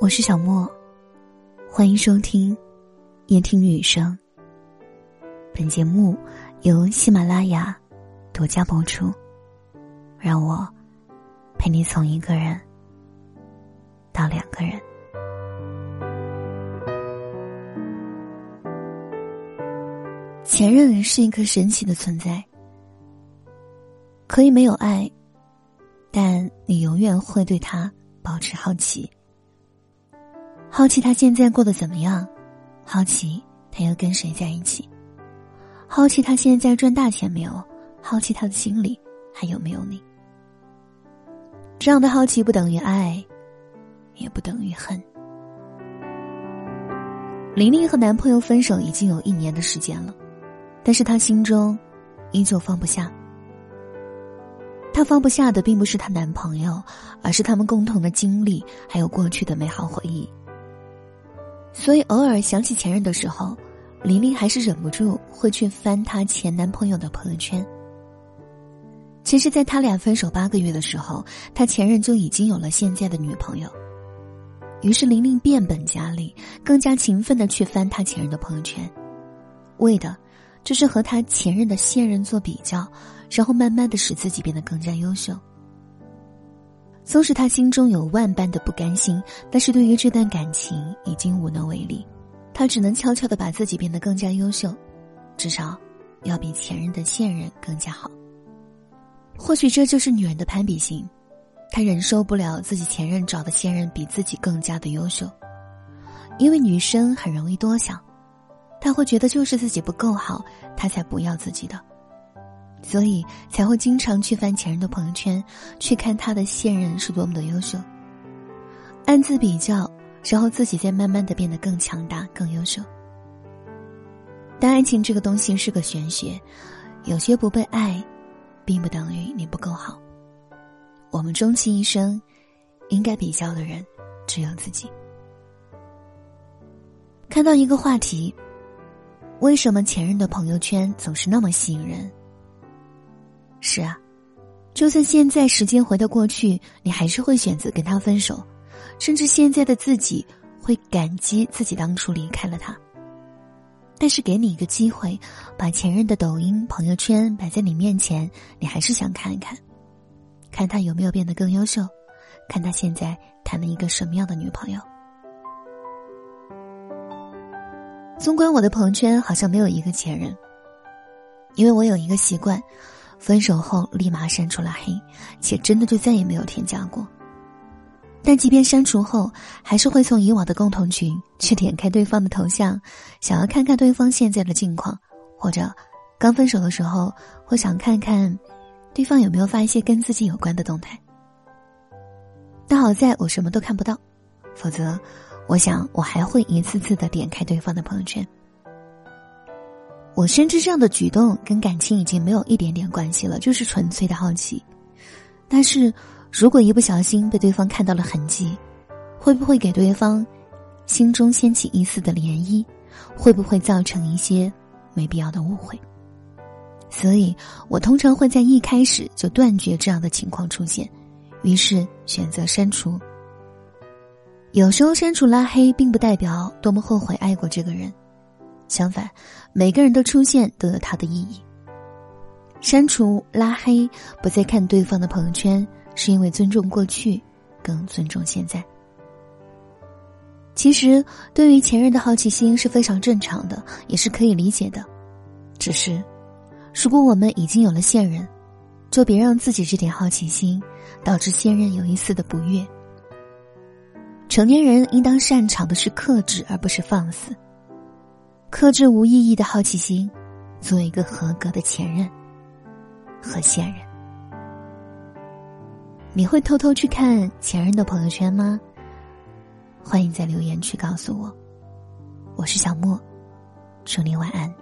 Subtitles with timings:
[0.00, 0.70] 我是小莫，
[1.68, 2.56] 欢迎收听
[3.26, 4.16] 夜听女生。
[5.52, 6.16] 本节目
[6.62, 7.76] 由喜马拉雅
[8.32, 9.12] 独家播出。
[10.16, 10.64] 让我
[11.58, 12.60] 陪你从一个人
[14.12, 14.80] 到两个人。
[20.44, 22.40] 前任是一个神奇的存在，
[24.28, 25.10] 可以没有爱，
[26.12, 27.92] 但你永远会对他
[28.22, 29.10] 保持好奇。
[30.70, 32.26] 好奇他现在过得怎么样，
[32.84, 34.88] 好奇他又跟谁在一起，
[35.86, 37.62] 好奇他现在赚大钱没有，
[38.00, 38.98] 好奇他的心里
[39.34, 40.00] 还有没有你。
[41.78, 43.24] 这样的好奇不等于爱，
[44.14, 45.00] 也不等于恨。
[47.54, 50.14] 玲玲和男朋友分手已经有一年的时间了，
[50.84, 51.76] 但是她心中
[52.30, 53.10] 依旧放不下。
[54.92, 56.80] 她放不下的并不是她男朋友，
[57.22, 60.28] 而是他们共同的经历，还有过去的美好回忆。
[61.80, 63.56] 所以，偶尔想起前任的时候，
[64.02, 67.64] 玲玲还是忍不住会去翻她前男朋友的朋友圈。
[69.22, 73.68] 其实，在他俩分手八个月的时候，他前任就已经有了现在的女朋友。
[74.82, 76.34] 于是，玲玲变本加厉，
[76.64, 78.90] 更加勤奋的去翻他前任的朋友圈，
[79.78, 80.16] 为的
[80.64, 82.86] 就是和他前任的现任做比较，
[83.30, 85.32] 然后慢慢的使自己变得更加优秀。
[87.08, 89.18] 纵使他心中有万般的不甘心，
[89.50, 92.06] 但是对于这段感情已经无能为力，
[92.52, 94.76] 他只能悄悄的把自己变得更加优秀，
[95.34, 95.74] 至少
[96.24, 98.10] 要比前任的现任更加好。
[99.38, 101.08] 或许这就是女人的攀比心，
[101.70, 105.26] 她忍受不了自己前任找的现任比自己更加的优秀，
[106.38, 107.98] 因为女生很容易多想，
[108.82, 110.44] 她会觉得就是自己不够好，
[110.76, 111.80] 她才不要自己的。
[112.82, 115.42] 所以才会经常去翻前任的朋友圈，
[115.78, 117.78] 去看他的现任是多么的优秀，
[119.06, 119.90] 暗自比较，
[120.24, 122.82] 然后自己再慢慢的变得更强大、更优秀。
[124.60, 126.40] 但爱情这个东西是个玄学，
[127.04, 128.02] 有些不被爱，
[128.64, 130.00] 并不等于你不够好。
[131.10, 132.20] 我们终其一生，
[132.88, 133.84] 应该比较的人，
[134.26, 134.90] 只有自己。
[137.28, 138.34] 看到一个话题，
[139.40, 142.10] 为什么前任的朋友圈总是那么吸引人？
[143.60, 143.98] 是啊，
[144.72, 148.42] 就算现在时间回到过去，你还是会选择跟他分手，
[148.98, 150.24] 甚至现在的自己
[150.62, 152.76] 会感激自己当初离开了他。
[153.98, 155.18] 但是给你一个机会，
[155.56, 158.30] 把前任的抖音朋友圈摆在你面前，
[158.60, 159.58] 你还是想看一看，
[160.52, 161.82] 看他有没有变得更优秀，
[162.48, 164.80] 看他现在谈了一个什么样的女朋友。
[168.20, 170.32] 纵观我的朋友圈，好像没有一个前任，
[171.56, 172.62] 因为我有一个习惯。
[173.18, 174.92] 分手后立马删除拉黑，
[175.40, 177.06] 且真的就再也没有添加过。
[178.22, 179.30] 但即便删除后，
[179.62, 182.80] 还是会从以往的共同群去点开对方的头像，
[183.20, 184.98] 想要看看对方现在的近况，
[185.38, 185.72] 或者
[186.18, 187.12] 刚分手的时候，
[187.44, 188.36] 会想看看
[188.92, 190.98] 对方有没有发一些跟自己有关的动态。
[192.66, 193.96] 但好在我什么都看不到，
[194.54, 194.98] 否则，
[195.46, 198.26] 我想我还会一次次的点开对方的朋友圈。
[200.18, 204.60] 我深知这样的举动跟感情已经没有一点点关系了，就是纯粹的好奇。
[205.46, 205.94] 但是，
[206.32, 208.58] 如果一不小心被对方看到了痕迹，
[209.16, 210.26] 会不会给对方
[210.86, 212.66] 心中掀起一丝的涟漪？
[213.16, 214.52] 会不会造成一些
[214.92, 215.78] 没必要的误会？
[216.90, 217.32] 所以
[217.68, 220.90] 我通常会在一开始就断绝这样的情况出现，
[221.44, 222.98] 于是选择删除。
[224.50, 227.92] 有时候删除拉黑，并不代表多么后悔爱过这个人。
[228.68, 229.08] 相反，
[229.52, 231.42] 每个人的出现都有它的意义。
[232.60, 233.88] 删除、拉黑，
[234.22, 237.20] 不再看对方的朋友圈，是因为尊重过去，
[237.62, 238.62] 更尊重现在。
[240.54, 244.84] 其实，对于前任的好奇心是非常正常的，也是可以理解的。
[245.56, 246.02] 只是，
[246.74, 248.26] 如果我们已经有了现任，
[248.90, 250.60] 就别让自己这点好奇心
[251.04, 252.66] 导致现任有一丝的不悦。
[254.28, 257.32] 成年人应当擅长的是克制，而不是放肆。
[258.50, 260.10] 克制无意义的好奇心，
[260.58, 262.08] 做一个合格的前任
[263.22, 263.86] 和现任。
[266.14, 268.58] 你会偷偷去看前任的朋友圈吗？
[269.84, 271.34] 欢迎在留言区告诉我。
[272.36, 272.98] 我是小莫，
[273.84, 274.52] 祝你晚安。